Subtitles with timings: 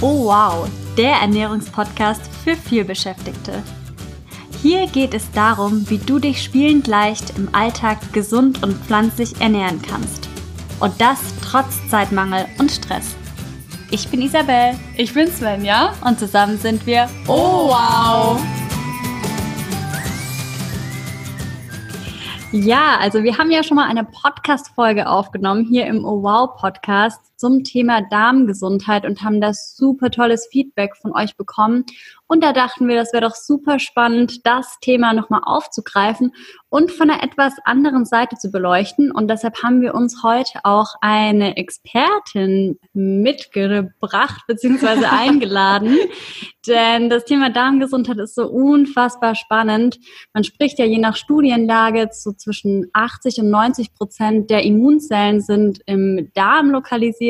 [0.00, 3.64] Oh wow, der Ernährungspodcast für vielbeschäftigte.
[4.62, 9.82] Hier geht es darum, wie du dich spielend leicht im Alltag gesund und pflanzlich ernähren
[9.82, 10.28] kannst.
[10.78, 13.16] Und das trotz Zeitmangel und Stress.
[13.90, 14.78] Ich bin Isabel.
[14.96, 15.92] Ich bin Svenja.
[16.04, 18.40] Und zusammen sind wir Oh wow!
[22.52, 27.27] Ja, also wir haben ja schon mal eine Podcast-Folge aufgenommen hier im Oh Wow Podcast
[27.38, 31.84] zum Thema Darmgesundheit und haben das super tolles Feedback von euch bekommen.
[32.26, 36.34] Und da dachten wir, das wäre doch super spannend, das Thema nochmal aufzugreifen
[36.68, 39.10] und von einer etwas anderen Seite zu beleuchten.
[39.10, 45.04] Und deshalb haben wir uns heute auch eine Expertin mitgebracht bzw.
[45.10, 45.96] eingeladen.
[46.66, 49.98] Denn das Thema Darmgesundheit ist so unfassbar spannend.
[50.34, 55.80] Man spricht ja je nach Studienlage zu zwischen 80 und 90 Prozent der Immunzellen sind
[55.86, 57.27] im Darm lokalisiert.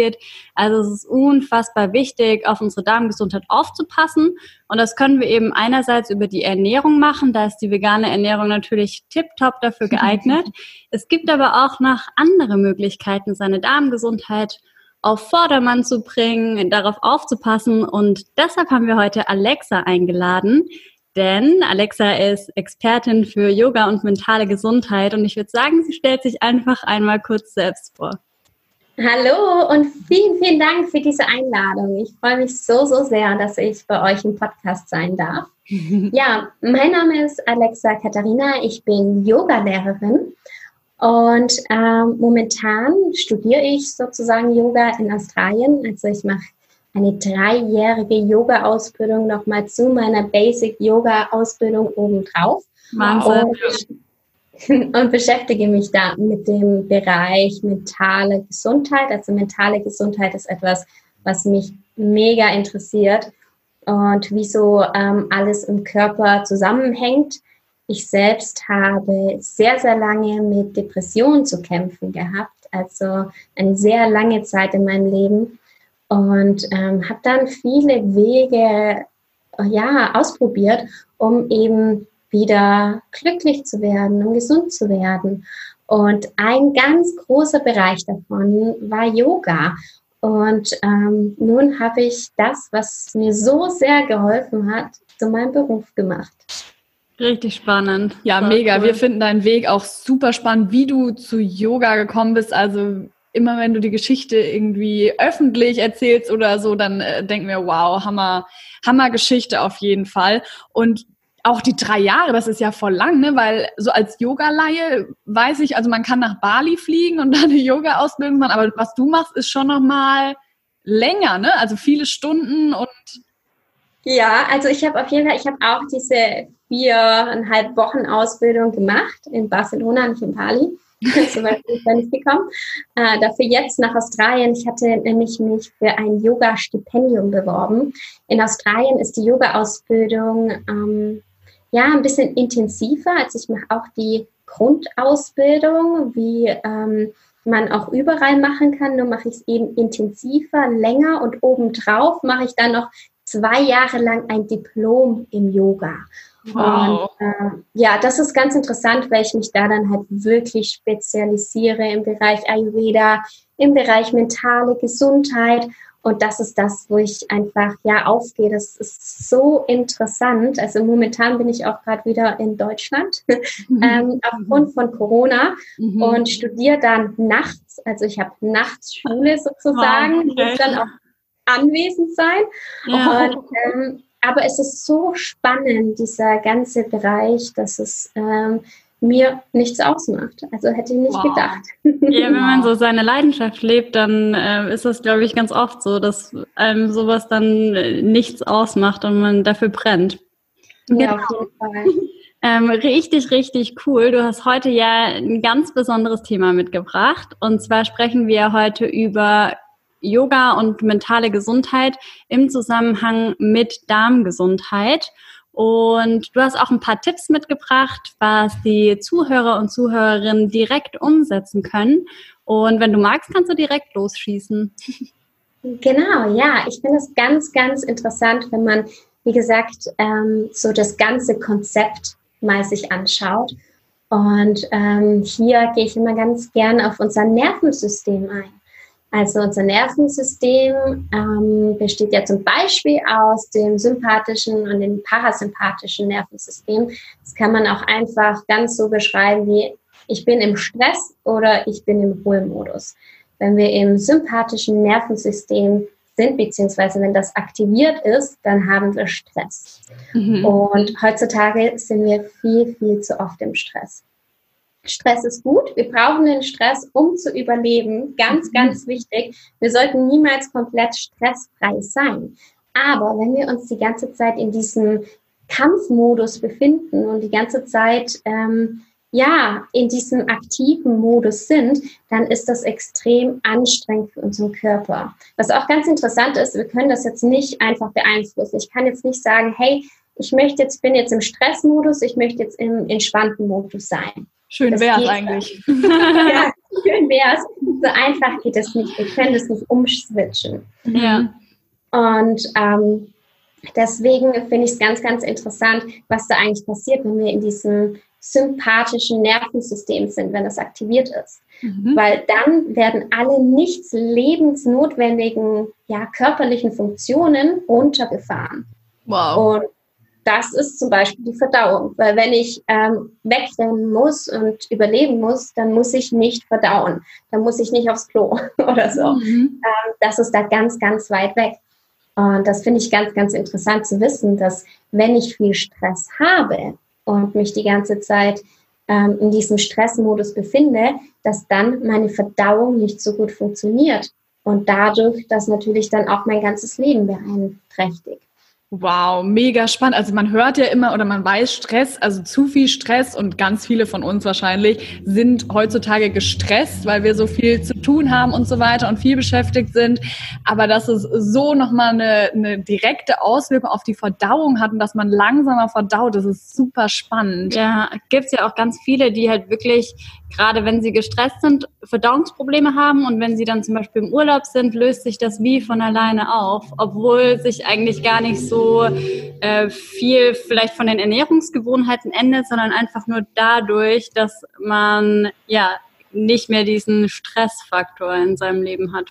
[0.55, 4.37] Also es ist unfassbar wichtig, auf unsere Darmgesundheit aufzupassen.
[4.69, 7.33] Und das können wir eben einerseits über die Ernährung machen.
[7.33, 10.47] Da ist die vegane Ernährung natürlich tiptop dafür geeignet.
[10.91, 14.59] es gibt aber auch noch andere Möglichkeiten, seine Darmgesundheit
[15.03, 17.85] auf Vordermann zu bringen, darauf aufzupassen.
[17.85, 20.69] Und deshalb haben wir heute Alexa eingeladen.
[21.17, 25.15] Denn Alexa ist Expertin für Yoga und mentale Gesundheit.
[25.15, 28.21] Und ich würde sagen, sie stellt sich einfach einmal kurz selbst vor.
[29.01, 31.99] Hallo und vielen, vielen Dank für diese Einladung.
[31.99, 35.47] Ich freue mich so, so sehr, dass ich bei euch im Podcast sein darf.
[35.69, 38.61] ja, mein Name ist Alexa Katharina.
[38.61, 40.33] Ich bin Yoga-Lehrerin
[40.99, 45.81] und ähm, momentan studiere ich sozusagen Yoga in Australien.
[45.87, 46.49] Also ich mache
[46.93, 52.65] eine dreijährige Yoga-Ausbildung nochmal zu meiner Basic-Yoga-Ausbildung obendrauf.
[52.91, 53.45] Wahnsinn.
[53.45, 53.59] Und
[54.69, 59.11] und beschäftige mich da mit dem Bereich mentale Gesundheit.
[59.11, 60.87] Also mentale Gesundheit ist etwas,
[61.25, 63.33] was mich mega interessiert
[63.87, 67.41] und wieso ähm, alles im Körper zusammenhängt.
[67.87, 74.43] Ich selbst habe sehr, sehr lange mit Depressionen zu kämpfen gehabt, also eine sehr lange
[74.43, 75.59] Zeit in meinem Leben
[76.09, 79.07] und ähm, habe dann viele Wege
[79.71, 80.85] ja, ausprobiert,
[81.17, 85.47] um eben wieder glücklich zu werden und gesund zu werden.
[85.87, 89.75] Und ein ganz großer Bereich davon war Yoga.
[90.21, 95.95] Und ähm, nun habe ich das, was mir so sehr geholfen hat, zu meinem Beruf
[95.95, 96.33] gemacht.
[97.21, 98.17] Richtig spannend.
[98.23, 98.77] Ja, War mega.
[98.77, 98.85] Cool.
[98.85, 102.53] Wir finden deinen Weg auch super spannend, wie du zu Yoga gekommen bist.
[102.53, 107.67] Also immer wenn du die Geschichte irgendwie öffentlich erzählst oder so, dann äh, denken wir,
[107.67, 108.47] wow, Hammer,
[108.87, 110.43] Hammer Geschichte auf jeden Fall.
[110.73, 111.07] Und
[111.45, 113.35] auch die drei Jahre, das ist ja voll lang, ne?
[113.35, 117.55] weil so als Yoga-Laie weiß ich, also man kann nach Bali fliegen und dann eine
[117.55, 120.35] Yoga-Ausbildung machen, aber was du machst, ist schon nochmal
[120.85, 121.57] länger, ne?
[121.59, 122.89] also viele Stunden und...
[124.05, 129.27] Ja, also ich habe auf jeden Fall, ich habe auch diese viereinhalb Wochen Ausbildung gemacht
[129.31, 130.79] in Barcelona, nicht in Bali.
[131.33, 132.49] so weit bin ich da gekommen.
[132.97, 134.53] Äh, dafür jetzt nach Australien.
[134.53, 137.93] Ich hatte nämlich mich für ein Yoga-Stipendium beworben.
[138.27, 141.23] In Australien ist die Yoga-Ausbildung ähm,
[141.71, 143.13] ja, ein bisschen intensiver.
[143.17, 147.13] Also ich mache auch die Grundausbildung, wie ähm,
[147.45, 148.97] man auch überall machen kann.
[148.97, 152.91] Nur mache ich es eben intensiver, länger und obendrauf mache ich dann noch
[153.25, 155.97] zwei Jahre lang ein Diplom im Yoga.
[156.45, 157.11] Wow.
[157.21, 161.87] Und äh, ja, das ist ganz interessant, weil ich mich da dann halt wirklich spezialisiere
[161.93, 163.23] im Bereich Ayurveda,
[163.59, 165.69] im Bereich mentale Gesundheit
[166.09, 168.51] und das ist das, wo ich einfach ja aufgehe.
[168.51, 170.59] Das ist so interessant.
[170.59, 173.25] Also momentan bin ich auch gerade wieder in Deutschland
[173.69, 173.83] mhm.
[173.83, 176.03] ähm, aufgrund von Corona mhm.
[176.03, 177.79] und studiere dann nachts.
[177.85, 180.51] Also ich habe nachts Schule sozusagen, okay.
[180.51, 180.87] muss dann auch
[181.45, 182.43] anwesend sein.
[182.87, 183.27] Ja.
[183.27, 188.61] Und, ähm, aber es ist so spannend, dieser ganze Bereich, dass es ähm,
[189.01, 190.43] mir nichts ausmacht.
[190.53, 191.23] Also hätte ich nicht wow.
[191.23, 191.65] gedacht.
[191.85, 195.83] Ja, wenn man so seine Leidenschaft lebt, dann äh, ist das, glaube ich, ganz oft
[195.83, 200.19] so, dass einem sowas dann äh, nichts ausmacht und man dafür brennt.
[200.89, 201.15] Ja, genau.
[201.17, 201.85] auf jeden Fall.
[202.41, 204.13] Ähm, richtig, richtig cool.
[204.13, 207.35] Du hast heute ja ein ganz besonderes Thema mitgebracht.
[207.41, 209.55] Und zwar sprechen wir heute über
[210.01, 211.97] Yoga und mentale Gesundheit
[212.29, 215.11] im Zusammenhang mit Darmgesundheit.
[215.59, 221.65] Und du hast auch ein paar Tipps mitgebracht, was die Zuhörer und Zuhörerinnen direkt umsetzen
[221.65, 222.07] können.
[222.45, 224.73] Und wenn du magst, kannst du direkt losschießen.
[225.81, 226.65] Genau, ja.
[226.69, 228.85] Ich finde es ganz, ganz interessant, wenn man,
[229.25, 233.57] wie gesagt, ähm, so das ganze Konzept mal sich anschaut.
[234.11, 238.58] Und ähm, hier gehe ich immer ganz gern auf unser Nervensystem ein.
[239.11, 246.91] Also unser Nervensystem ähm, besteht ja zum Beispiel aus dem sympathischen und dem parasympathischen Nervensystem.
[247.23, 249.75] Das kann man auch einfach ganz so beschreiben wie
[250.09, 252.97] ich bin im Stress oder ich bin im Ruhemodus.
[253.39, 259.81] Wenn wir im sympathischen Nervensystem sind, beziehungsweise wenn das aktiviert ist, dann haben wir Stress.
[260.13, 260.45] Mhm.
[260.45, 264.03] Und heutzutage sind wir viel, viel zu oft im Stress.
[264.91, 265.75] Stress ist gut.
[265.77, 268.15] Wir brauchen den Stress, um zu überleben.
[268.17, 268.53] Ganz, mhm.
[268.53, 269.37] ganz wichtig.
[269.61, 272.37] Wir sollten niemals komplett stressfrei sein.
[272.75, 275.05] Aber wenn wir uns die ganze Zeit in diesem
[275.49, 281.81] Kampfmodus befinden und die ganze Zeit ähm, ja in diesem aktiven Modus sind,
[282.11, 285.15] dann ist das extrem anstrengend für unseren Körper.
[285.37, 288.59] Was auch ganz interessant ist, wir können das jetzt nicht einfach beeinflussen.
[288.59, 292.43] Ich kann jetzt nicht sagen, hey, ich möchte jetzt, bin jetzt im Stressmodus, ich möchte
[292.43, 294.27] jetzt im entspannten Modus sein.
[294.49, 295.63] Schön wäre es eigentlich.
[295.67, 296.53] ja,
[296.83, 297.43] schön wäre es.
[297.61, 298.97] So einfach geht es nicht.
[298.99, 300.67] Wir können das nicht umswitchen.
[300.85, 301.33] Ja.
[301.91, 303.13] Und ähm,
[303.77, 307.97] deswegen finde ich es ganz, ganz interessant, was da eigentlich passiert, wenn wir in diesem
[308.21, 311.41] sympathischen Nervensystem sind, wenn das aktiviert ist.
[311.63, 311.95] Mhm.
[311.95, 318.67] Weil dann werden alle nichts lebensnotwendigen ja, körperlichen Funktionen runtergefahren.
[319.07, 319.63] Wow.
[319.63, 319.65] Und
[320.29, 321.95] das ist zum Beispiel die Verdauung.
[321.97, 327.01] Weil wenn ich ähm, wegrennen muss und überleben muss, dann muss ich nicht verdauen.
[327.31, 329.15] Dann muss ich nicht aufs Klo oder so.
[329.15, 329.63] Mhm.
[329.65, 331.55] Ähm, das ist da ganz, ganz weit weg.
[332.15, 336.77] Und das finde ich ganz, ganz interessant zu wissen, dass wenn ich viel Stress habe
[337.05, 338.43] und mich die ganze Zeit
[338.89, 344.11] ähm, in diesem Stressmodus befinde, dass dann meine Verdauung nicht so gut funktioniert.
[344.43, 348.28] Und dadurch, dass natürlich dann auch mein ganzes Leben beeinträchtigt.
[348.71, 349.97] Wow, mega spannend.
[349.97, 353.67] Also man hört ja immer oder man weiß Stress, also zu viel Stress und ganz
[353.67, 358.47] viele von uns wahrscheinlich sind heutzutage gestresst, weil wir so viel zu tun haben und
[358.47, 360.01] so weiter und viel beschäftigt sind.
[360.45, 364.95] Aber dass es so nochmal eine, eine direkte Auswirkung auf die Verdauung hat und dass
[364.95, 367.55] man langsamer verdaut, das ist super spannend.
[367.55, 369.95] Ja, gibt's ja auch ganz viele, die halt wirklich
[370.35, 374.45] gerade wenn sie gestresst sind, Verdauungsprobleme haben und wenn sie dann zum Beispiel im Urlaub
[374.47, 379.71] sind, löst sich das wie von alleine auf, obwohl sich eigentlich gar nicht so äh,
[379.71, 385.77] viel vielleicht von den Ernährungsgewohnheiten ändert, sondern einfach nur dadurch, dass man ja
[386.13, 389.07] nicht mehr diesen Stressfaktor in seinem Leben hat.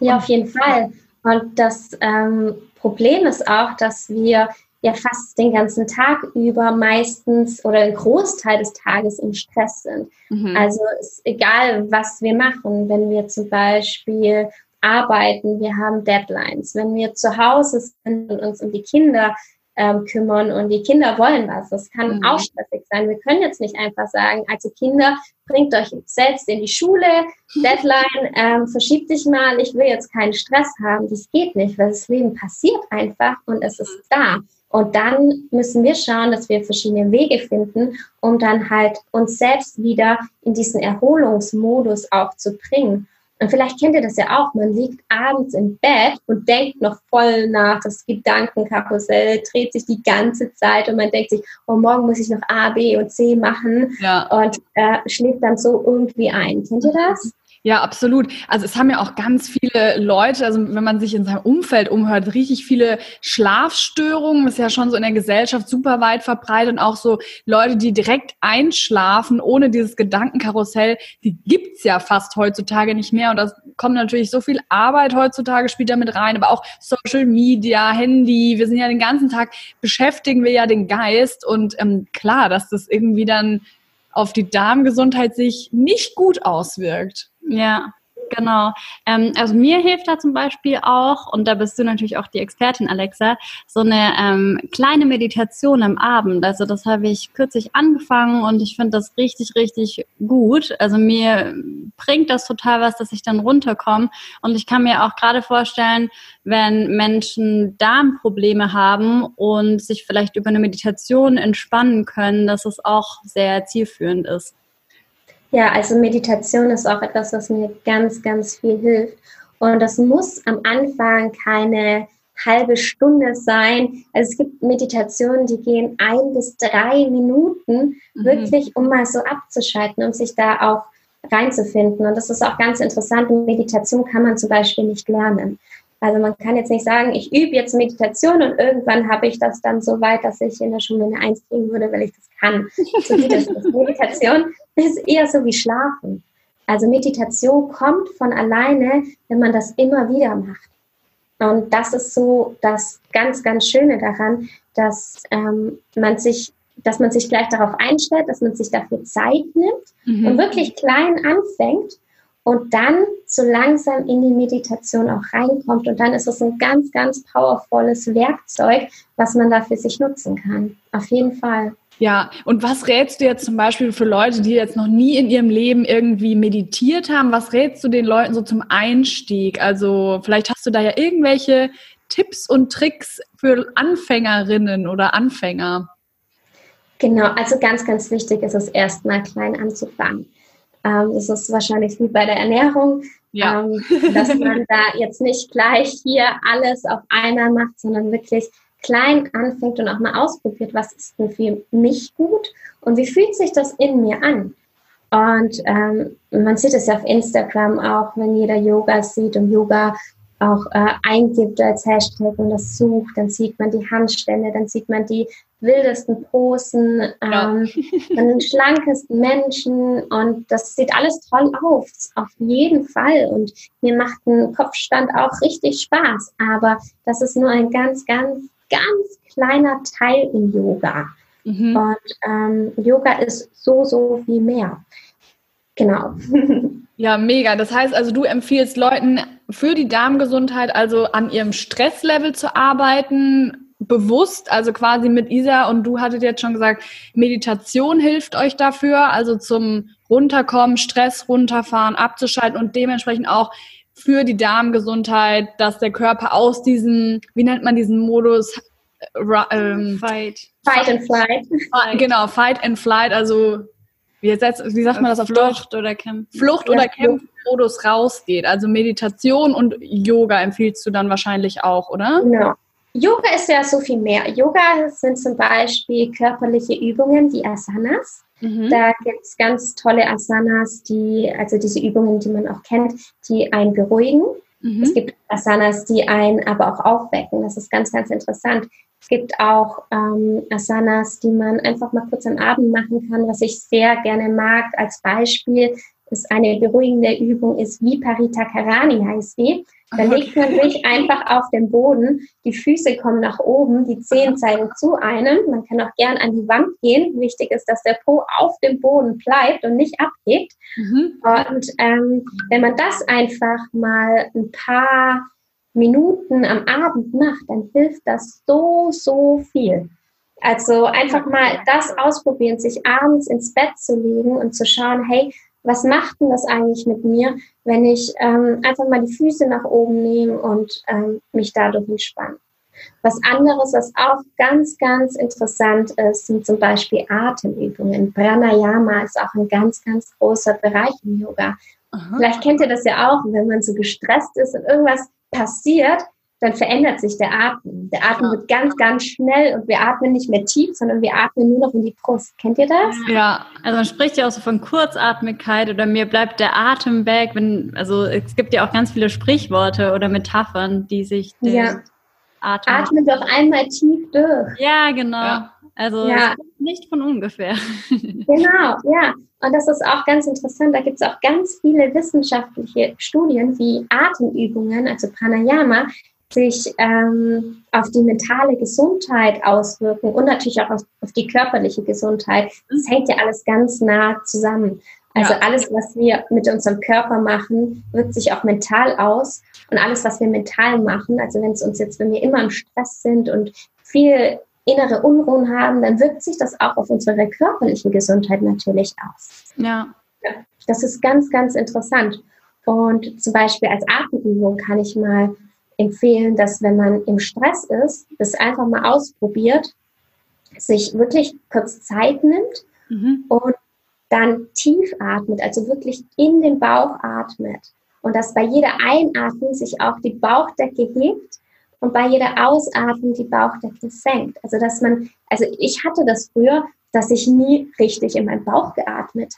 [0.00, 0.92] Ja, auf jeden Fall.
[1.22, 4.48] Und das ähm, Problem ist auch, dass wir
[4.80, 10.10] ja fast den ganzen Tag über meistens oder ein Großteil des Tages im Stress sind.
[10.30, 10.56] Mhm.
[10.56, 14.48] Also ist egal, was wir machen, wenn wir zum Beispiel
[14.80, 19.34] arbeiten, wir haben Deadlines, wenn wir zu Hause sind und uns um die Kinder
[19.78, 21.70] ähm, kümmern und die Kinder wollen was.
[21.70, 22.24] Das kann mhm.
[22.24, 23.08] auch stressig sein.
[23.08, 25.16] Wir können jetzt nicht einfach sagen, also Kinder,
[25.46, 27.06] bringt euch selbst in die Schule,
[27.56, 31.08] Deadline, ähm, verschiebt dich mal, ich will jetzt keinen Stress haben.
[31.08, 34.38] Das geht nicht, weil das Leben passiert einfach und es ist da.
[34.70, 39.82] Und dann müssen wir schauen, dass wir verschiedene Wege finden, um dann halt uns selbst
[39.82, 43.06] wieder in diesen Erholungsmodus auch zu bringen.
[43.40, 46.98] Und vielleicht kennt ihr das ja auch, man liegt abends im Bett und denkt noch
[47.08, 52.06] voll nach, das Gedankenkarussell dreht sich die ganze Zeit und man denkt sich, oh, morgen
[52.06, 54.26] muss ich noch A, B und C machen ja.
[54.26, 56.64] und äh, schläft dann so irgendwie ein.
[56.64, 57.32] Kennt ihr das?
[57.62, 58.32] Ja, absolut.
[58.46, 61.88] Also es haben ja auch ganz viele Leute, also wenn man sich in seinem Umfeld
[61.88, 64.44] umhört, richtig viele Schlafstörungen.
[64.44, 67.76] Das ist ja schon so in der Gesellschaft super weit verbreitet und auch so Leute,
[67.76, 73.30] die direkt einschlafen ohne dieses Gedankenkarussell, die gibt's ja fast heutzutage nicht mehr.
[73.30, 77.26] Und da kommt natürlich so viel Arbeit heutzutage spielt da mit rein, aber auch Social
[77.26, 78.54] Media, Handy.
[78.58, 82.68] Wir sind ja den ganzen Tag beschäftigen wir ja den Geist und ähm, klar, dass
[82.68, 83.62] das irgendwie dann
[84.12, 87.30] auf die Darmgesundheit sich nicht gut auswirkt.
[87.48, 87.92] Ja,
[88.30, 88.72] genau.
[89.06, 92.40] Ähm, also mir hilft da zum Beispiel auch, und da bist du natürlich auch die
[92.40, 93.36] Expertin, Alexa,
[93.66, 96.44] so eine ähm, kleine Meditation am Abend.
[96.44, 100.74] Also das habe ich kürzlich angefangen und ich finde das richtig, richtig gut.
[100.78, 101.54] Also mir
[101.96, 104.10] bringt das total was, dass ich dann runterkomme.
[104.42, 106.10] Und ich kann mir auch gerade vorstellen,
[106.44, 113.18] wenn Menschen Darmprobleme haben und sich vielleicht über eine Meditation entspannen können, dass es auch
[113.24, 114.54] sehr zielführend ist.
[115.50, 119.18] Ja, also Meditation ist auch etwas, was mir ganz, ganz viel hilft.
[119.58, 122.06] Und das muss am Anfang keine
[122.44, 124.04] halbe Stunde sein.
[124.12, 128.24] Also es gibt Meditationen, die gehen ein bis drei Minuten, mhm.
[128.24, 130.84] wirklich, um mal so abzuschalten, um sich da auch
[131.32, 132.06] reinzufinden.
[132.06, 133.30] Und das ist auch ganz interessant.
[133.30, 135.58] Meditation kann man zum Beispiel nicht lernen.
[136.00, 139.60] Also man kann jetzt nicht sagen, ich übe jetzt Meditation und irgendwann habe ich das
[139.60, 142.28] dann so weit, dass ich in der Schule eine Eins kriegen würde, weil ich das
[142.38, 142.68] kann.
[142.76, 143.66] So geht das nicht.
[144.78, 146.22] Meditation ist eher so wie Schlafen.
[146.66, 150.68] Also Meditation kommt von alleine, wenn man das immer wieder macht.
[151.40, 157.10] Und das ist so das ganz, ganz Schöne daran, dass ähm, man sich, dass man
[157.10, 160.26] sich gleich darauf einstellt, dass man sich dafür Zeit nimmt mhm.
[160.26, 161.98] und wirklich klein anfängt
[162.42, 165.86] und dann so langsam in die Meditation auch reinkommt.
[165.86, 170.36] Und dann ist es ein ganz, ganz powervolles Werkzeug, was man da für sich nutzen
[170.36, 170.76] kann.
[170.92, 171.74] Auf jeden Fall.
[171.98, 175.30] Ja, und was rätst du jetzt zum Beispiel für Leute, die jetzt noch nie in
[175.30, 177.32] ihrem Leben irgendwie meditiert haben?
[177.32, 179.60] Was rätst du den Leuten so zum Einstieg?
[179.60, 181.70] Also vielleicht hast du da ja irgendwelche
[182.08, 185.88] Tipps und Tricks für Anfängerinnen oder Anfänger.
[186.98, 190.26] Genau, also ganz, ganz wichtig ist es erstmal klein anzufangen.
[190.84, 193.02] Ähm, das ist wahrscheinlich wie bei der Ernährung,
[193.32, 193.60] ja.
[193.60, 198.48] ähm, dass man da jetzt nicht gleich hier alles auf einmal macht, sondern wirklich
[198.82, 203.34] klein anfängt und auch mal ausprobiert, was ist denn für mich gut und wie fühlt
[203.34, 204.54] sich das in mir an.
[205.10, 209.94] Und ähm, man sieht es ja auf Instagram auch, wenn jeder Yoga sieht und Yoga
[210.40, 214.88] auch äh, eingibt als Hashtag und das sucht, dann sieht man die Handstände, dann sieht
[214.88, 215.26] man die
[215.60, 217.64] wildesten Posen, ähm,
[218.10, 218.22] ja.
[218.22, 223.28] den schlankesten Menschen und das sieht alles toll aus, auf jeden Fall.
[223.32, 228.48] Und mir macht ein Kopfstand auch richtig Spaß, aber das ist nur ein ganz, ganz
[228.70, 231.06] ganz kleiner Teil im Yoga.
[231.44, 231.76] Mhm.
[231.76, 234.84] Und ähm, Yoga ist so, so viel mehr.
[235.74, 236.14] Genau.
[237.00, 237.54] Ja, mega.
[237.54, 243.72] Das heißt also, du empfiehlst Leuten für die Darmgesundheit also an ihrem Stresslevel zu arbeiten,
[243.78, 246.82] bewusst, also quasi mit Isa und du hattet jetzt schon gesagt,
[247.14, 253.52] Meditation hilft euch dafür, also zum Runterkommen, Stress runterfahren, abzuschalten und dementsprechend auch
[253.98, 258.60] für die Darmgesundheit, dass der Körper aus diesem, wie nennt man diesen Modus?
[259.50, 260.38] Ähm, fight.
[260.64, 261.46] Fight and flight.
[261.98, 263.64] Genau, fight and flight, also
[264.20, 266.38] wie, jetzt, wie sagt man das auf Flucht oder Kämpfen.
[266.38, 268.44] Flucht oder Kämpfen-Modus rausgeht.
[268.44, 272.20] Also Meditation und Yoga empfiehlst du dann wahrscheinlich auch, oder?
[272.22, 272.54] Genau.
[272.94, 274.28] Yoga ist ja so viel mehr.
[274.30, 278.24] Yoga sind zum Beispiel körperliche Übungen, die Asanas.
[278.40, 278.68] Mhm.
[278.70, 282.94] Da gibt es ganz tolle Asanas, die, also diese Übungen, die man auch kennt,
[283.28, 284.22] die einen beruhigen.
[284.60, 284.82] Mhm.
[284.82, 287.42] Es gibt Asanas, die einen aber auch aufwecken.
[287.42, 288.68] Das ist ganz, ganz interessant.
[289.00, 293.40] Es gibt auch ähm, Asanas, die man einfach mal kurz am Abend machen kann, was
[293.40, 294.66] ich sehr gerne mag.
[294.76, 295.76] Als Beispiel
[296.10, 299.64] ist eine beruhigende Übung, ist Viparita Karani heißt die.
[299.96, 304.36] Da legt man sich einfach auf den Boden, die Füße kommen nach oben, die Zehen
[304.36, 305.50] zeigen zu einem.
[305.50, 307.18] Man kann auch gern an die Wand gehen.
[307.18, 310.52] Wichtig ist, dass der Po auf dem Boden bleibt und nicht abhebt.
[310.76, 311.22] Mhm.
[311.22, 315.26] Und ähm, wenn man das einfach mal ein paar
[315.72, 319.88] Minuten am Abend macht, dann hilft das so, so viel.
[320.40, 325.32] Also einfach mal das ausprobieren, sich abends ins Bett zu legen und zu schauen, hey,
[325.62, 329.64] was macht denn das eigentlich mit mir, wenn ich ähm, einfach mal die Füße nach
[329.64, 332.36] oben nehme und ähm, mich dadurch entspanne.
[333.02, 338.12] Was anderes, was auch ganz, ganz interessant ist, sind zum Beispiel Atemübungen.
[338.12, 341.56] Pranayama ist auch ein ganz, ganz großer Bereich im Yoga.
[341.90, 342.16] Aha.
[342.16, 346.02] Vielleicht kennt ihr das ja auch, wenn man so gestresst ist und irgendwas passiert,
[346.40, 347.90] dann verändert sich der Atem.
[347.90, 348.30] Der Atem ja.
[348.32, 351.74] wird ganz, ganz schnell und wir atmen nicht mehr tief, sondern wir atmen nur noch
[351.74, 352.36] in die Brust.
[352.38, 352.94] Kennt ihr das?
[353.08, 357.30] Ja, also man spricht ja auch so von Kurzatmigkeit oder mir bleibt der Atem weg.
[357.34, 361.80] Wenn, also es gibt ja auch ganz viele Sprichworte oder Metaphern, die sich den ja.
[362.40, 362.72] Atem...
[362.72, 364.58] Atme doch einmal tief durch.
[364.60, 365.16] Ja, genau.
[365.16, 365.52] Ja.
[365.74, 366.34] Also ja.
[366.58, 367.54] nicht von ungefähr.
[367.90, 369.14] Genau, ja.
[369.40, 370.74] Und das ist auch ganz interessant.
[370.74, 375.86] Da gibt es auch ganz viele wissenschaftliche Studien, wie Atemübungen, also Pranayama,
[376.32, 382.52] sich ähm, auf die mentale Gesundheit auswirken und natürlich auch auf, auf die körperliche Gesundheit.
[382.68, 384.82] Das hängt ja alles ganz nah zusammen.
[385.14, 385.40] Also ja.
[385.40, 389.42] alles, was wir mit unserem Körper machen, wirkt sich auch mental aus.
[389.70, 392.50] Und alles, was wir mental machen, also wenn es uns jetzt, wenn wir immer im
[392.50, 397.90] Stress sind und viel innere Unruhen haben, dann wirkt sich das auch auf unsere körperliche
[397.90, 399.54] Gesundheit natürlich aus.
[399.56, 399.88] Ja.
[400.66, 402.22] Das ist ganz, ganz interessant.
[402.66, 405.34] Und zum Beispiel als Atemübung kann ich mal
[405.78, 409.74] empfehlen, dass wenn man im Stress ist, das einfach mal ausprobiert,
[410.58, 413.24] sich wirklich kurz Zeit nimmt mhm.
[413.28, 413.54] und
[414.08, 417.72] dann tief atmet, also wirklich in den Bauch atmet.
[418.00, 421.38] Und dass bei jeder Einatmung sich auch die Bauchdecke hebt
[421.80, 424.42] und bei jeder Ausatmung die Bauchdecke senkt.
[424.42, 428.74] Also dass man, also ich hatte das früher, dass ich nie richtig in meinen Bauch
[428.74, 429.34] geatmet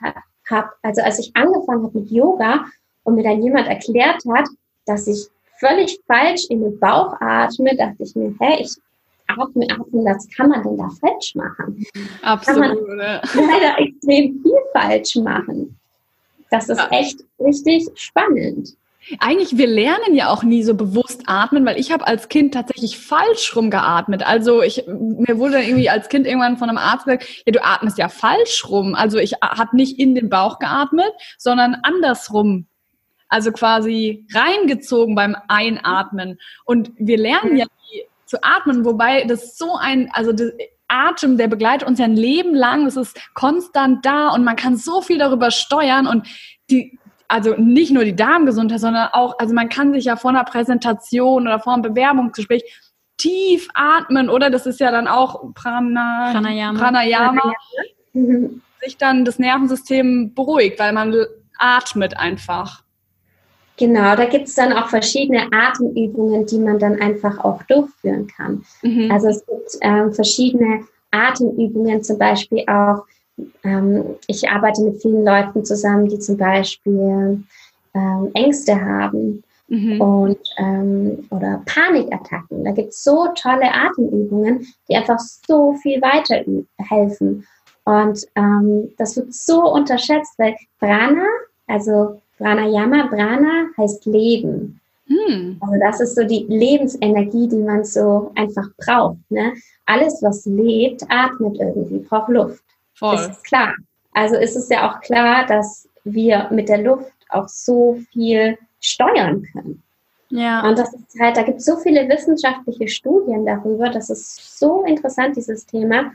[0.49, 0.71] habe.
[0.83, 2.65] Also als ich angefangen habe mit Yoga
[3.03, 4.49] und mir dann jemand erklärt hat,
[4.87, 5.29] dass ich
[5.61, 8.75] völlig falsch in den Bauch atme, dachte ich mir, hä, ich
[9.29, 11.85] atme, atme, das kann man denn da falsch machen?
[12.23, 15.77] Absolut, kann man leider extrem viel falsch machen.
[16.51, 18.75] Das ist echt richtig spannend.
[19.19, 22.99] Eigentlich, wir lernen ja auch nie so bewusst atmen, weil ich habe als Kind tatsächlich
[22.99, 24.27] falsch rum geatmet.
[24.27, 27.65] Also ich, mir wurde dann irgendwie als Kind irgendwann von einem Arzt gesagt, ja, du
[27.65, 28.95] atmest ja falsch rum.
[28.95, 32.67] Also ich habe nicht in den Bauch geatmet, sondern andersrum.
[33.31, 36.39] Also quasi reingezogen beim Einatmen.
[36.65, 40.53] Und wir lernen ja nie zu atmen, wobei das so ein, also das,
[40.91, 42.87] Atem, der begleitet uns ja ein Leben lang.
[42.87, 46.27] Es ist konstant da und man kann so viel darüber steuern und
[46.69, 50.45] die, also nicht nur die Darmgesundheit, sondern auch, also man kann sich ja vor einer
[50.45, 52.65] Präsentation oder vor einem Bewerbungsgespräch
[53.17, 54.51] tief atmen, oder?
[54.51, 56.79] Das ist ja dann auch Prana, Pranayama.
[56.79, 57.53] Pranayama.
[58.13, 58.63] Mhm.
[58.81, 61.15] Sich dann das Nervensystem beruhigt, weil man
[61.59, 62.83] atmet einfach.
[63.81, 68.63] Genau, da gibt es dann auch verschiedene Atemübungen, die man dann einfach auch durchführen kann.
[68.83, 69.11] Mhm.
[69.11, 73.05] Also es gibt ähm, verschiedene Atemübungen, zum Beispiel auch
[73.65, 77.43] ähm, ich arbeite mit vielen Leuten zusammen, die zum Beispiel
[77.95, 80.01] ähm, Ängste haben mhm.
[80.01, 82.65] und ähm, oder Panikattacken.
[82.65, 87.47] Da gibt es so tolle Atemübungen, die einfach so viel weiterhelfen.
[87.85, 91.25] Und ähm, das wird so unterschätzt, weil Prana,
[91.67, 94.81] also Pranayama, Prana heißt Leben.
[95.07, 95.59] Hm.
[95.61, 99.19] Also das ist so die Lebensenergie, die man so einfach braucht.
[99.29, 99.53] Ne?
[99.87, 102.65] Alles, was lebt, atmet irgendwie, braucht Luft.
[102.95, 103.17] Voll.
[103.17, 103.75] Das ist klar.
[104.13, 109.47] Also ist es ja auch klar, dass wir mit der Luft auch so viel steuern
[109.53, 109.83] können.
[110.31, 110.67] Ja.
[110.67, 114.85] Und das ist halt, da gibt es so viele wissenschaftliche Studien darüber, das ist so
[114.85, 116.13] interessant, dieses Thema.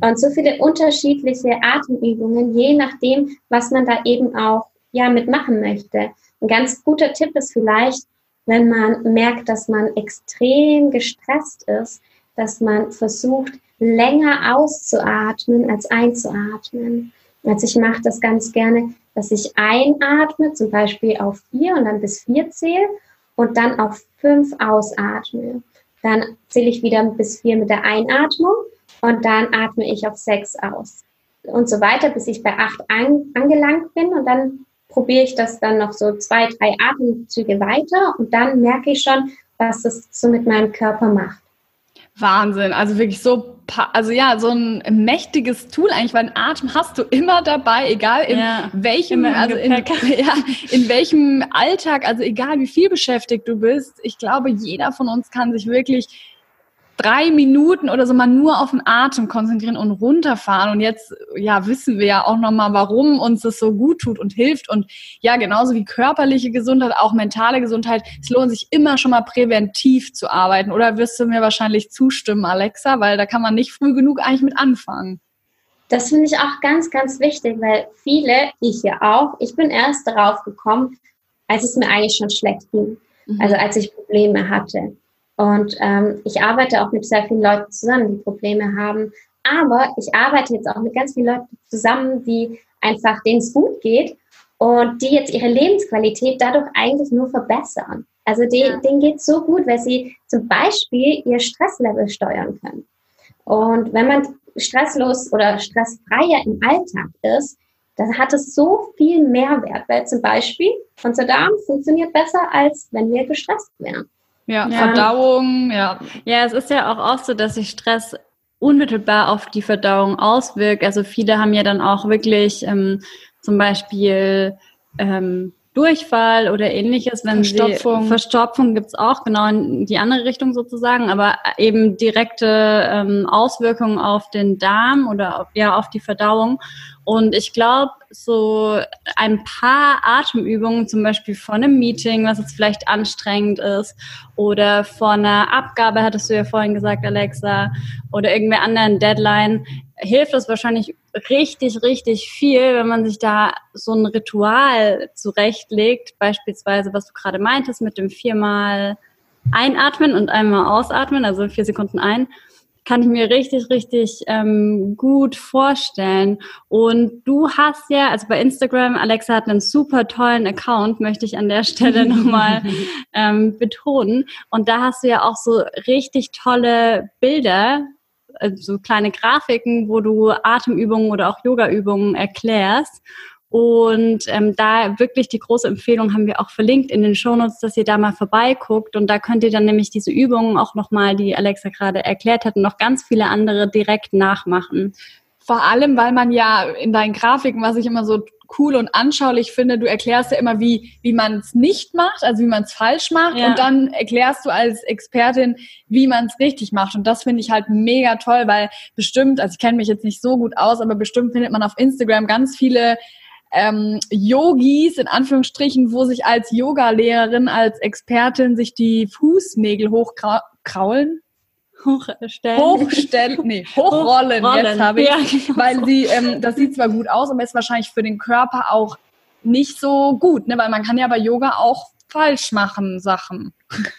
[0.00, 6.10] Und so viele unterschiedliche Atemübungen, je nachdem, was man da eben auch ja mitmachen möchte.
[6.40, 8.04] Ein ganz guter Tipp ist vielleicht,
[8.46, 12.00] wenn man merkt, dass man extrem gestresst ist,
[12.36, 17.12] dass man versucht, länger auszuatmen als einzuatmen.
[17.44, 22.00] Also ich mache das ganz gerne, dass ich einatme, zum Beispiel auf vier und dann
[22.00, 22.88] bis vier zähle
[23.36, 25.62] und dann auf fünf ausatme.
[26.02, 28.54] Dann zähle ich wieder bis vier mit der Einatmung
[29.00, 31.04] und dann atme ich auf sechs aus.
[31.42, 35.60] Und so weiter, bis ich bei acht an, angelangt bin und dann probiere ich das
[35.60, 40.28] dann noch so zwei, drei Atemzüge weiter und dann merke ich schon, was das so
[40.28, 41.42] mit meinem Körper macht.
[42.16, 43.56] Wahnsinn, also wirklich so,
[43.92, 48.24] also ja, so ein mächtiges Tool eigentlich, weil einen Atem hast du immer dabei, egal
[48.24, 50.34] in ja, welchem, also in, ja,
[50.70, 54.00] in welchem Alltag, also egal wie viel beschäftigt du bist.
[54.02, 56.08] Ich glaube, jeder von uns kann sich wirklich
[56.98, 60.72] drei Minuten oder so mal nur auf den Atem konzentrieren und runterfahren.
[60.72, 64.32] Und jetzt, ja, wissen wir ja auch nochmal, warum uns das so gut tut und
[64.32, 64.68] hilft.
[64.68, 69.22] Und ja, genauso wie körperliche Gesundheit, auch mentale Gesundheit, es lohnt sich immer schon mal
[69.22, 70.72] präventiv zu arbeiten.
[70.72, 73.00] Oder wirst du mir wahrscheinlich zustimmen, Alexa?
[73.00, 75.20] Weil da kann man nicht früh genug eigentlich mit anfangen.
[75.88, 80.06] Das finde ich auch ganz, ganz wichtig, weil viele, ich ja auch, ich bin erst
[80.06, 80.98] darauf gekommen,
[81.46, 82.98] als es mir eigentlich schon schlecht ging.
[83.26, 83.40] Mhm.
[83.40, 84.96] Also als ich Probleme hatte.
[85.38, 89.12] Und ähm, ich arbeite auch mit sehr vielen Leuten zusammen, die Probleme haben.
[89.44, 93.80] Aber ich arbeite jetzt auch mit ganz vielen Leuten zusammen, die einfach, denen es gut
[93.80, 94.16] geht
[94.58, 98.04] und die jetzt ihre Lebensqualität dadurch eigentlich nur verbessern.
[98.24, 98.78] Also die, ja.
[98.78, 102.86] denen geht es so gut, weil sie zum Beispiel ihr Stresslevel steuern können.
[103.44, 107.56] Und wenn man stresslos oder stressfreier im Alltag ist,
[107.96, 110.72] dann hat es so viel Mehrwert, weil zum Beispiel
[111.02, 114.10] unser Darm funktioniert besser, als wenn wir gestresst wären.
[114.48, 115.98] Ja, ja, Verdauung, ja.
[116.24, 118.16] Ja, es ist ja auch oft so, dass sich Stress
[118.58, 120.82] unmittelbar auf die Verdauung auswirkt.
[120.82, 123.00] Also viele haben ja dann auch wirklich ähm,
[123.42, 124.56] zum Beispiel
[124.98, 128.02] ähm, Durchfall oder ähnliches, wenn Verstopfung.
[128.02, 133.98] sie Verstopfung gibt's auch genau in die andere Richtung sozusagen, aber eben direkte ähm, Auswirkungen
[133.98, 136.58] auf den Darm oder auf, ja auf die Verdauung.
[137.08, 138.78] Und ich glaube, so
[139.16, 143.96] ein paar Atemübungen, zum Beispiel vor einem Meeting, was jetzt vielleicht anstrengend ist,
[144.36, 147.72] oder vor einer Abgabe, hattest du ja vorhin gesagt, Alexa,
[148.12, 149.64] oder irgendeiner anderen Deadline,
[149.96, 150.94] hilft es wahrscheinlich
[151.30, 157.38] richtig, richtig viel, wenn man sich da so ein Ritual zurechtlegt, beispielsweise, was du gerade
[157.38, 158.98] meintest, mit dem viermal
[159.50, 162.28] einatmen und einmal ausatmen, also vier Sekunden ein,
[162.88, 166.38] kann ich mir richtig, richtig ähm, gut vorstellen.
[166.68, 171.36] Und du hast ja, also bei Instagram, Alexa hat einen super tollen Account, möchte ich
[171.36, 172.62] an der Stelle nochmal
[173.12, 174.24] ähm, betonen.
[174.48, 177.86] Und da hast du ja auch so richtig tolle Bilder
[178.40, 183.02] also so kleine Grafiken, wo du Atemübungen oder auch Yogaübungen erklärst.
[183.50, 187.76] Und ähm, da wirklich die große Empfehlung haben wir auch verlinkt in den Shownotes, dass
[187.78, 188.94] ihr da mal vorbeiguckt.
[188.94, 192.56] Und da könnt ihr dann nämlich diese Übungen auch nochmal, die Alexa gerade erklärt hat,
[192.56, 194.92] und noch ganz viele andere direkt nachmachen.
[195.38, 198.22] Vor allem, weil man ja in deinen Grafiken, was ich immer so
[198.58, 202.42] cool und anschaulich finde, du erklärst ja immer, wie, wie man es nicht macht, also
[202.42, 203.48] wie man es falsch macht ja.
[203.48, 205.56] und dann erklärst du als Expertin,
[205.86, 209.52] wie man es richtig macht und das finde ich halt mega toll, weil bestimmt, also
[209.52, 212.56] ich kenne mich jetzt nicht so gut aus, aber bestimmt findet man auf Instagram ganz
[212.56, 212.96] viele
[213.50, 221.22] ähm, Yogis in Anführungsstrichen, wo sich als Yoga-Lehrerin, als Expertin sich die Fußnägel hochkraulen.
[221.84, 222.60] Hochstellen.
[222.60, 224.66] Hochstellen, nee, hochrollen, Hochrollen.
[224.66, 225.08] jetzt habe ich.
[225.08, 228.18] Ja, genau weil sie, ähm, das sieht zwar gut aus, aber ist wahrscheinlich für den
[228.18, 228.98] Körper auch
[229.42, 230.58] nicht so gut, ne?
[230.58, 233.52] weil man kann ja bei Yoga auch falsch machen Sachen.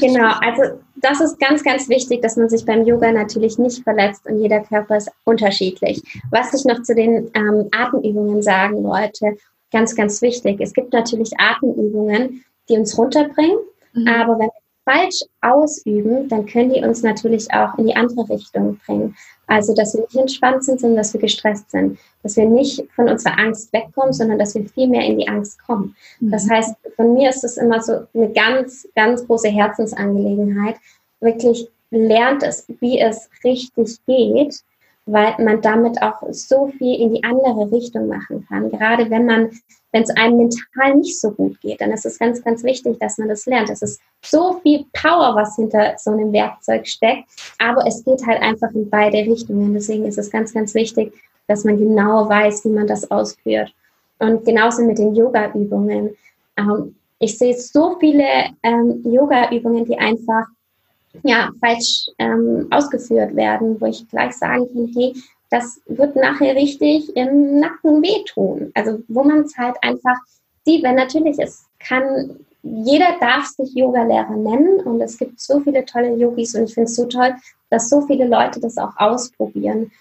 [0.00, 4.24] Genau, also das ist ganz, ganz wichtig, dass man sich beim Yoga natürlich nicht verletzt
[4.26, 6.00] und jeder Körper ist unterschiedlich.
[6.30, 9.36] Was ich noch zu den ähm, Atemübungen sagen wollte,
[9.72, 10.60] ganz, ganz wichtig.
[10.60, 13.58] Es gibt natürlich Atemübungen, die uns runterbringen,
[13.92, 14.06] mhm.
[14.06, 14.50] aber wenn
[14.86, 19.16] falsch ausüben, dann können die uns natürlich auch in die andere Richtung bringen.
[19.48, 21.98] Also, dass wir nicht entspannt sind, sondern dass wir gestresst sind.
[22.22, 25.62] Dass wir nicht von unserer Angst wegkommen, sondern dass wir viel mehr in die Angst
[25.64, 25.94] kommen.
[26.20, 26.30] Mhm.
[26.30, 30.76] Das heißt, von mir ist es immer so eine ganz, ganz große Herzensangelegenheit.
[31.20, 34.62] Wirklich lernt es, wie es richtig geht,
[35.06, 38.70] weil man damit auch so viel in die andere Richtung machen kann.
[38.70, 39.50] Gerade wenn man,
[39.92, 43.16] wenn es einem mental nicht so gut geht, dann ist es ganz, ganz wichtig, dass
[43.16, 43.70] man das lernt.
[43.70, 47.24] Es ist so viel Power, was hinter so einem Werkzeug steckt,
[47.58, 49.72] aber es geht halt einfach in beide Richtungen.
[49.74, 51.12] Deswegen ist es ganz, ganz wichtig,
[51.46, 53.72] dass man genau weiß, wie man das ausführt.
[54.18, 56.16] Und genauso mit den Yoga-Übungen.
[56.56, 58.24] Ähm, ich sehe so viele
[58.62, 60.46] ähm, Yoga-Übungen, die einfach
[61.22, 65.14] ja, falsch ähm, ausgeführt werden, wo ich gleich sagen kann, hey,
[65.50, 68.70] das wird nachher richtig im Nacken wehtun.
[68.74, 70.16] Also wo man es halt einfach
[70.64, 75.84] sieht, weil natürlich es kann, jeder darf sich Yogalehrer nennen und es gibt so viele
[75.84, 77.34] tolle Yogis und ich finde es so toll,
[77.70, 79.92] dass so viele Leute das auch ausprobieren.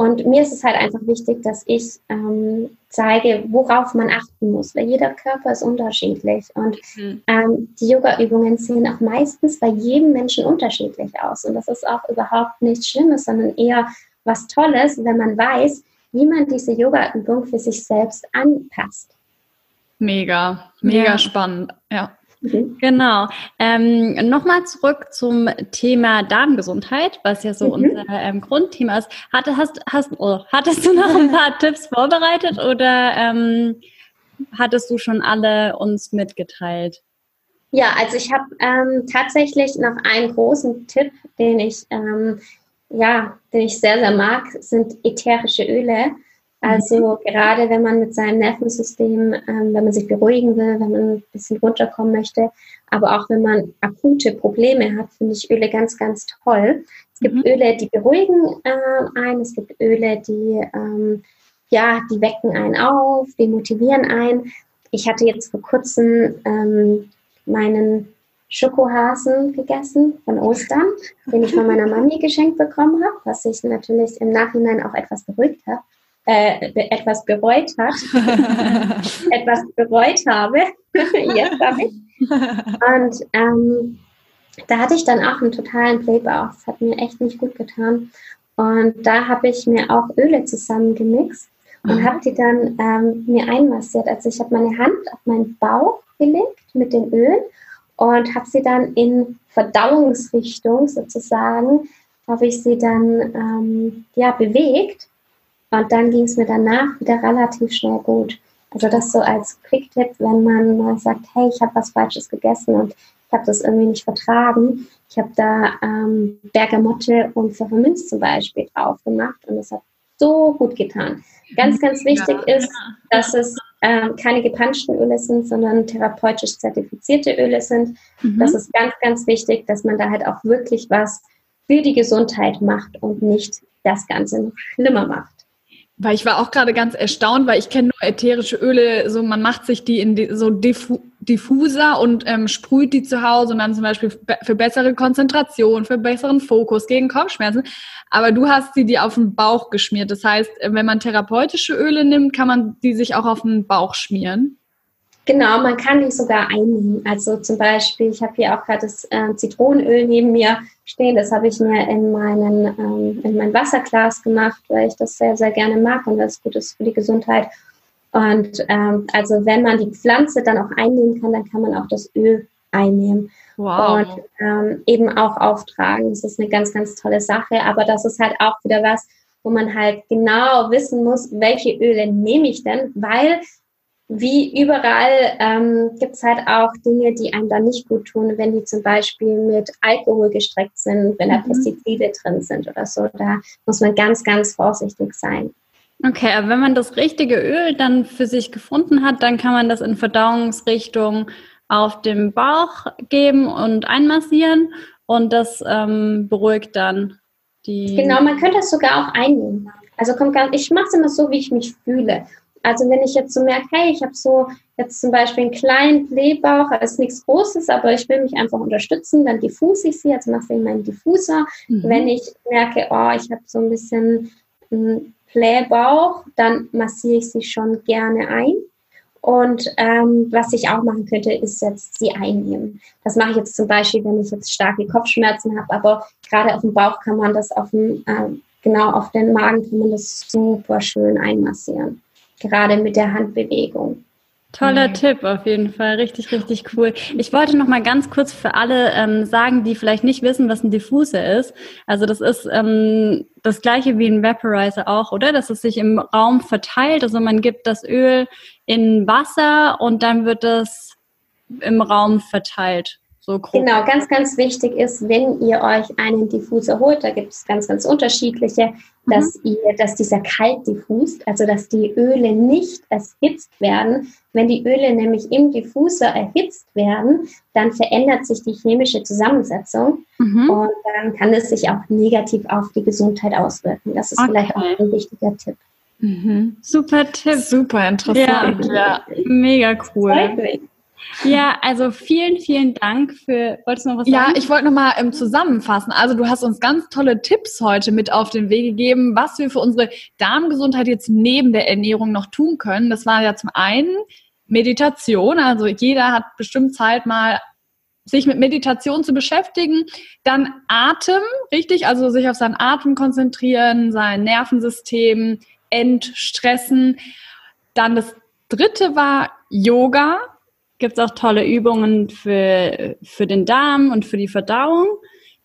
[0.00, 4.74] Und mir ist es halt einfach wichtig, dass ich ähm, zeige, worauf man achten muss,
[4.74, 6.46] weil jeder Körper ist unterschiedlich.
[6.54, 7.22] Und mhm.
[7.26, 11.44] ähm, die Yoga-Übungen sehen auch meistens bei jedem Menschen unterschiedlich aus.
[11.44, 13.88] Und das ist auch überhaupt nichts Schlimmes, sondern eher
[14.24, 19.14] was Tolles, wenn man weiß, wie man diese Yoga-Übung für sich selbst anpasst.
[19.98, 21.18] Mega, mega ja.
[21.18, 22.16] spannend, ja.
[22.40, 22.78] Mhm.
[22.80, 23.28] Genau.
[23.58, 27.72] Ähm, Nochmal zurück zum Thema Darmgesundheit, was ja so mhm.
[27.72, 29.10] unser ähm, Grundthema ist.
[29.32, 33.80] Hatte, hast, hast, oh, hattest du noch ein paar Tipps vorbereitet oder ähm,
[34.58, 37.02] hattest du schon alle uns mitgeteilt?
[37.72, 42.40] Ja, also ich habe ähm, tatsächlich noch einen großen Tipp, den ich ähm,
[42.90, 46.12] ja, den ich sehr, sehr mag, sind ätherische Öle.
[46.60, 47.30] Also mhm.
[47.30, 51.24] gerade wenn man mit seinem Nervensystem, ähm, wenn man sich beruhigen will, wenn man ein
[51.32, 52.50] bisschen runterkommen möchte,
[52.90, 56.84] aber auch wenn man akute Probleme hat, finde ich Öle ganz, ganz toll.
[57.14, 57.42] Es gibt mhm.
[57.46, 61.22] Öle, die beruhigen äh, einen, es gibt Öle, die, ähm,
[61.70, 64.52] ja, die wecken einen auf, die motivieren einen.
[64.90, 67.10] Ich hatte jetzt vor kurzem ähm,
[67.46, 68.12] meinen
[68.50, 70.88] Schokohasen gegessen von Ostern,
[71.26, 75.22] den ich von meiner Mami geschenkt bekommen habe, was ich natürlich im Nachhinein auch etwas
[75.22, 75.80] beruhigt habe
[76.30, 77.94] äh, etwas bereut hat,
[79.32, 80.60] etwas bereut habe,
[80.94, 81.92] jetzt habe ich.
[82.30, 83.98] Und ähm,
[84.68, 86.50] da hatte ich dann auch einen totalen Playbauch.
[86.52, 88.12] Das hat mir echt nicht gut getan.
[88.54, 91.48] Und da habe ich mir auch Öle zusammengemixt
[91.82, 92.04] und mhm.
[92.04, 94.06] habe die dann ähm, mir einmassiert.
[94.06, 97.40] Also ich habe meine Hand auf meinen Bauch gelegt mit den Ölen
[97.96, 101.88] und habe sie dann in Verdauungsrichtung sozusagen,
[102.28, 105.08] habe ich sie dann ähm, ja, bewegt
[105.70, 108.38] und dann ging es mir danach wieder relativ schnell gut.
[108.72, 112.74] Also das so als Quick-Tipp, wenn man mal sagt, hey, ich habe was Falsches gegessen
[112.74, 114.86] und ich habe das irgendwie nicht vertragen.
[115.08, 119.82] Ich habe da ähm, Bergamotte und Pfefferminz zum Beispiel drauf gemacht und das hat
[120.18, 121.24] so gut getan.
[121.56, 122.56] Ganz, ganz wichtig ja.
[122.56, 122.70] ist,
[123.10, 127.96] dass es ähm, keine gepanschten Öle sind, sondern therapeutisch zertifizierte Öle sind.
[128.22, 128.38] Mhm.
[128.38, 131.22] Das ist ganz, ganz wichtig, dass man da halt auch wirklich was
[131.66, 135.39] für die Gesundheit macht und nicht das Ganze noch schlimmer macht.
[136.02, 139.42] Weil ich war auch gerade ganz erstaunt, weil ich kenne nur ätherische Öle, so man
[139.42, 143.58] macht sich die in die, so diffu diffuser und ähm, sprüht die zu Hause und
[143.58, 144.10] dann zum Beispiel
[144.42, 147.64] für bessere Konzentration, für besseren Fokus, gegen Kopfschmerzen.
[148.08, 150.10] Aber du hast sie dir auf den Bauch geschmiert.
[150.10, 153.94] Das heißt, wenn man therapeutische Öle nimmt, kann man die sich auch auf den Bauch
[153.94, 154.59] schmieren.
[155.30, 157.04] Genau, man kann die sogar einnehmen.
[157.06, 161.14] Also zum Beispiel, ich habe hier auch gerade das äh, Zitronenöl neben mir stehen.
[161.14, 165.36] Das habe ich mir in, meinen, ähm, in mein Wasserglas gemacht, weil ich das sehr,
[165.36, 167.46] sehr gerne mag und das gut ist für die Gesundheit.
[168.10, 171.86] Und ähm, also wenn man die Pflanze dann auch einnehmen kann, dann kann man auch
[171.88, 173.30] das Öl einnehmen.
[173.56, 174.00] Wow.
[174.00, 176.10] Und ähm, eben auch auftragen.
[176.10, 177.62] Das ist eine ganz, ganz tolle Sache.
[177.62, 179.06] Aber das ist halt auch wieder was,
[179.44, 183.40] wo man halt genau wissen muss, welche Öle nehme ich denn, weil
[184.12, 188.52] wie überall ähm, gibt es halt auch Dinge, die einem dann nicht gut tun, wenn
[188.52, 191.44] die zum Beispiel mit Alkohol gestreckt sind, wenn da mhm.
[191.44, 193.08] Pestizide drin sind oder so.
[193.16, 195.54] Da muss man ganz, ganz vorsichtig sein.
[196.04, 199.68] Okay, aber wenn man das richtige Öl dann für sich gefunden hat, dann kann man
[199.68, 201.30] das in Verdauungsrichtung
[201.68, 204.74] auf dem Bauch geben und einmassieren
[205.06, 207.18] und das ähm, beruhigt dann
[207.64, 207.94] die.
[207.94, 209.70] Genau, man könnte es sogar auch einnehmen.
[209.96, 212.26] Also kommt ganz, ich mache es immer so, wie ich mich fühle.
[212.62, 214.46] Also wenn ich jetzt so merke, hey, ich habe so
[214.76, 219.24] jetzt zum Beispiel einen kleinen Blähbauch, ist nichts Großes, aber ich will mich einfach unterstützen,
[219.24, 221.46] dann diffuse ich sie, also mache ich meinen Diffuser.
[221.68, 221.82] Mhm.
[221.84, 224.30] Wenn ich merke, oh, ich habe so ein bisschen
[224.70, 228.54] einen Blähbauch, dann massiere ich sie schon gerne ein.
[229.22, 232.80] Und ähm, was ich auch machen könnte, ist jetzt sie einnehmen.
[233.04, 236.62] Das mache ich jetzt zum Beispiel, wenn ich jetzt starke Kopfschmerzen habe, aber gerade auf
[236.62, 238.30] dem Bauch kann man das auf dem, äh,
[238.62, 242.00] genau auf den Magen kann man das super schön einmassieren
[242.40, 244.04] gerade mit der Handbewegung.
[244.52, 244.94] Toller mhm.
[244.94, 245.96] Tipp, auf jeden Fall.
[245.96, 246.92] Richtig, richtig cool.
[247.16, 250.64] Ich wollte noch mal ganz kurz für alle ähm, sagen, die vielleicht nicht wissen, was
[250.64, 251.54] ein Diffuser ist.
[251.86, 255.32] Also das ist ähm, das gleiche wie ein Vaporizer auch, oder?
[255.32, 257.04] Dass es sich im Raum verteilt.
[257.04, 258.26] Also man gibt das Öl
[258.66, 260.96] in Wasser und dann wird es
[261.60, 262.99] im Raum verteilt.
[263.30, 267.44] So genau, ganz, ganz wichtig ist, wenn ihr euch einen Diffuser holt, da gibt es
[267.46, 269.12] ganz, ganz unterschiedliche, mhm.
[269.12, 274.12] dass ihr, dass dieser kalt diffust, also dass die Öle nicht erhitzt werden.
[274.32, 280.50] Wenn die Öle nämlich im Diffuser erhitzt werden, dann verändert sich die chemische Zusammensetzung mhm.
[280.50, 283.94] und dann kann es sich auch negativ auf die Gesundheit auswirken.
[283.94, 284.28] Das ist okay.
[284.30, 285.56] vielleicht auch ein wichtiger Tipp.
[286.00, 286.56] Mhm.
[286.62, 287.34] Super Tipp.
[287.34, 288.64] Super interessant.
[288.66, 289.04] Ja, ja.
[289.24, 290.68] mega cool.
[291.24, 293.58] Ja, also vielen, vielen Dank für.
[293.66, 294.32] Wolltest du noch was sagen?
[294.32, 295.92] Ja, ich wollte nochmal ähm, zusammenfassen.
[295.92, 299.50] Also du hast uns ganz tolle Tipps heute mit auf den Weg gegeben, was wir
[299.50, 302.90] für unsere Darmgesundheit jetzt neben der Ernährung noch tun können.
[302.90, 303.96] Das war ja zum einen
[304.46, 305.38] Meditation.
[305.38, 307.40] Also jeder hat bestimmt Zeit mal
[308.04, 309.84] sich mit Meditation zu beschäftigen.
[310.24, 311.86] Dann Atem, richtig?
[311.86, 316.98] Also sich auf seinen Atem konzentrieren, sein Nervensystem entstressen.
[317.74, 318.14] Dann das
[318.48, 320.18] dritte war Yoga
[320.80, 324.88] gibt es auch tolle Übungen für, für den Darm und für die Verdauung.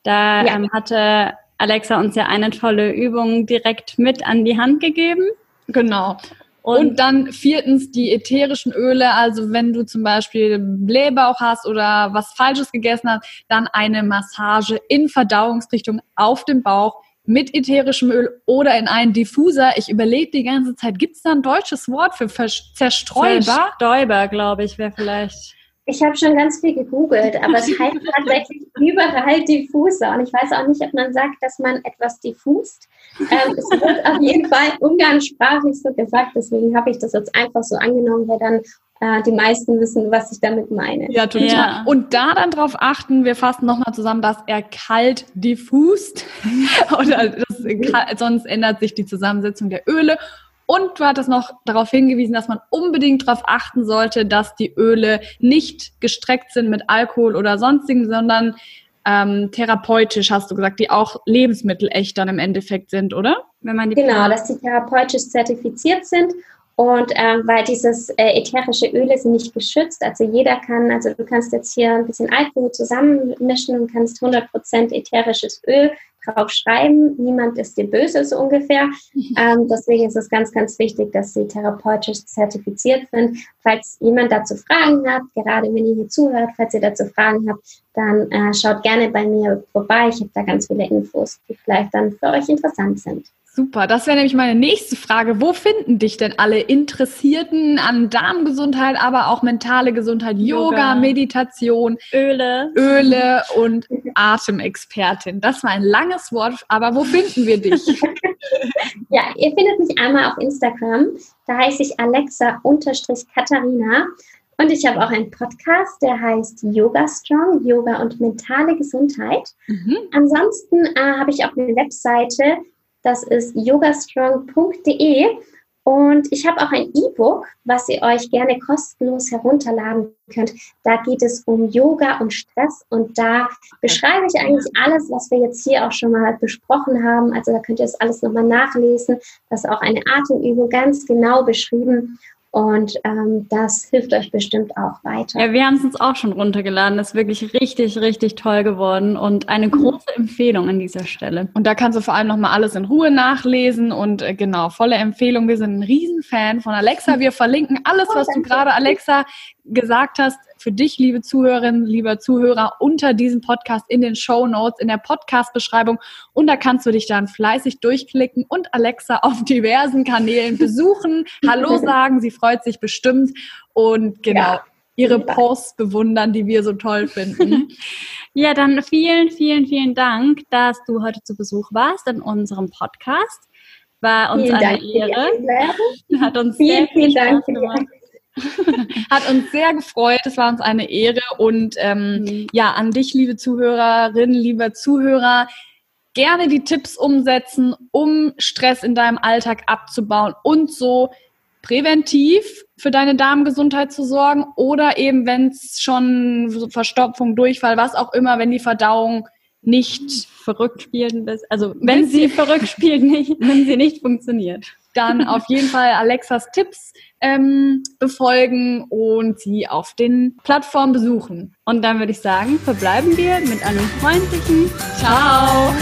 [0.04, 0.56] Da ja.
[0.56, 5.26] ähm, hatte Alexa uns ja eine tolle Übung direkt mit an die Hand gegeben.
[5.68, 6.18] Genau.
[6.62, 9.14] Und, und, dann viertens die ätherischen Öle.
[9.14, 14.80] Also wenn du zum Beispiel Blähbauch hast oder was Falsches gegessen hast, dann eine Massage
[14.90, 19.78] in Verdauungsrichtung auf dem Bauch mit ätherischem Öl oder in einen Diffuser.
[19.78, 23.42] Ich überlege die ganze Zeit, gibt es da ein deutsches Wort für Zerstäuber?
[23.42, 25.56] Zerstäuber, glaube ich, wäre vielleicht.
[25.88, 30.16] Ich habe schon ganz viel gegoogelt, aber es heißt tatsächlich überall Diffuser.
[30.16, 32.88] Und ich weiß auch nicht, ob man sagt, dass man etwas diffust.
[33.20, 37.62] Ähm, es wird auf jeden Fall umgangssprachlich so gesagt, deswegen habe ich das jetzt einfach
[37.62, 38.62] so angenommen, weil dann
[39.02, 41.12] die meisten wissen, was ich damit meine.
[41.12, 41.48] Ja, total.
[41.48, 41.84] Ja.
[41.86, 46.26] Und da dann drauf achten, wir fassen nochmal zusammen, dass er kalt diffust.
[46.98, 50.18] Oder das, sonst ändert sich die Zusammensetzung der Öle.
[50.66, 55.20] Und du hattest noch darauf hingewiesen, dass man unbedingt darauf achten sollte, dass die Öle
[55.40, 58.56] nicht gestreckt sind mit Alkohol oder sonstigen, sondern
[59.06, 63.44] ähm, therapeutisch, hast du gesagt, die auch Lebensmittel echt dann im Endeffekt sind, oder?
[63.62, 66.34] Wenn man die genau, dass die therapeutisch zertifiziert sind
[66.76, 71.24] und ähm, weil dieses äh, ätherische Öle sind nicht geschützt, also jeder kann, also du
[71.24, 75.92] kannst jetzt hier ein bisschen Alkohol zusammenmischen und kannst 100% ätherisches Öl
[76.26, 77.16] drauf schreiben.
[77.18, 78.90] Niemand ist dir böse, so ungefähr.
[79.38, 83.38] Ähm, deswegen ist es ganz, ganz wichtig, dass sie therapeutisch zertifiziert sind.
[83.62, 87.64] Falls jemand dazu Fragen hat, gerade wenn ihr hier zuhört, falls ihr dazu Fragen habt,
[87.94, 90.10] dann äh, schaut gerne bei mir vorbei.
[90.10, 93.28] Ich habe da ganz viele Infos, die vielleicht dann für euch interessant sind.
[93.56, 95.40] Super, das wäre nämlich meine nächste Frage.
[95.40, 101.98] Wo finden dich denn alle Interessierten an Darmgesundheit, aber auch mentale Gesundheit, Yoga, Yoga Meditation,
[102.12, 105.40] Öle, Öle und Atemexpertin?
[105.40, 107.88] Das war ein langes Wort, aber wo finden wir dich?
[109.10, 111.12] ja, ihr findet mich einmal auf Instagram.
[111.48, 114.08] Da heiße ich Alexa-Katharina.
[114.58, 119.48] Und ich habe auch einen Podcast, der heißt Yoga Strong, Yoga und mentale Gesundheit.
[119.68, 119.96] Mhm.
[120.12, 122.58] Ansonsten äh, habe ich auch eine Webseite,
[123.06, 125.38] das ist yogastrong.de.
[125.88, 130.52] Und ich habe auch ein E-Book, was ihr euch gerne kostenlos herunterladen könnt.
[130.84, 133.48] Da geht es um Yoga und Stress und da
[133.82, 137.34] beschreibe ich eigentlich alles, was wir jetzt hier auch schon mal besprochen haben.
[137.34, 139.20] Also da könnt ihr das alles nochmal nachlesen.
[139.52, 142.18] Das ist auch eine Atemübung ganz genau beschrieben.
[142.56, 145.42] Und ähm, das hilft euch bestimmt auch weiter.
[145.42, 146.98] Ja, wir haben es uns auch schon runtergeladen.
[146.98, 149.18] Das ist wirklich richtig, richtig toll geworden.
[149.18, 151.50] Und eine große Empfehlung an dieser Stelle.
[151.54, 154.96] Und da kannst du vor allem nochmal alles in Ruhe nachlesen und äh, genau, volle
[154.96, 155.50] Empfehlung.
[155.50, 157.20] Wir sind ein Riesenfan von Alexa.
[157.20, 159.26] Wir verlinken alles, was du gerade, Alexa,
[159.66, 164.80] gesagt hast, für dich, liebe Zuhörerinnen, lieber Zuhörer, unter diesem Podcast in den Show Notes,
[164.80, 166.00] in der Podcast-Beschreibung.
[166.34, 171.78] Und da kannst du dich dann fleißig durchklicken und Alexa auf diversen Kanälen besuchen, Hallo
[171.78, 172.20] sagen.
[172.20, 173.32] Sie freut sich bestimmt.
[173.74, 174.42] Und genau.
[174.42, 174.64] Ja
[174.98, 177.68] ihre Posts bewundern, die wir so toll finden.
[178.34, 183.50] ja, dann vielen, vielen, vielen Dank, dass du heute zu Besuch warst in unserem Podcast.
[184.00, 186.22] War uns vielen eine Dank Ehre.
[186.22, 187.86] Hat uns vielen, sehr viel Spaß gemacht.
[189.10, 191.22] Hat uns sehr gefreut, es war uns eine Ehre.
[191.38, 192.48] Und ähm, mhm.
[192.52, 195.48] ja, an dich, liebe Zuhörerinnen, lieber Zuhörer,
[196.14, 201.12] gerne die Tipps umsetzen, um Stress in deinem Alltag abzubauen und so
[201.62, 208.14] präventiv für deine Darmgesundheit zu sorgen oder eben, wenn es schon Verstopfung, Durchfall, was auch
[208.14, 209.28] immer, wenn die Verdauung
[209.62, 215.44] nicht verrückt spielen, also wenn sie verrückt spielt, nicht, wenn sie nicht funktioniert, dann auf
[215.50, 221.56] jeden Fall Alexas Tipps ähm, befolgen und sie auf den Plattformen besuchen.
[221.66, 225.74] Und dann würde ich sagen, verbleiben wir mit einem freundlichen Ciao.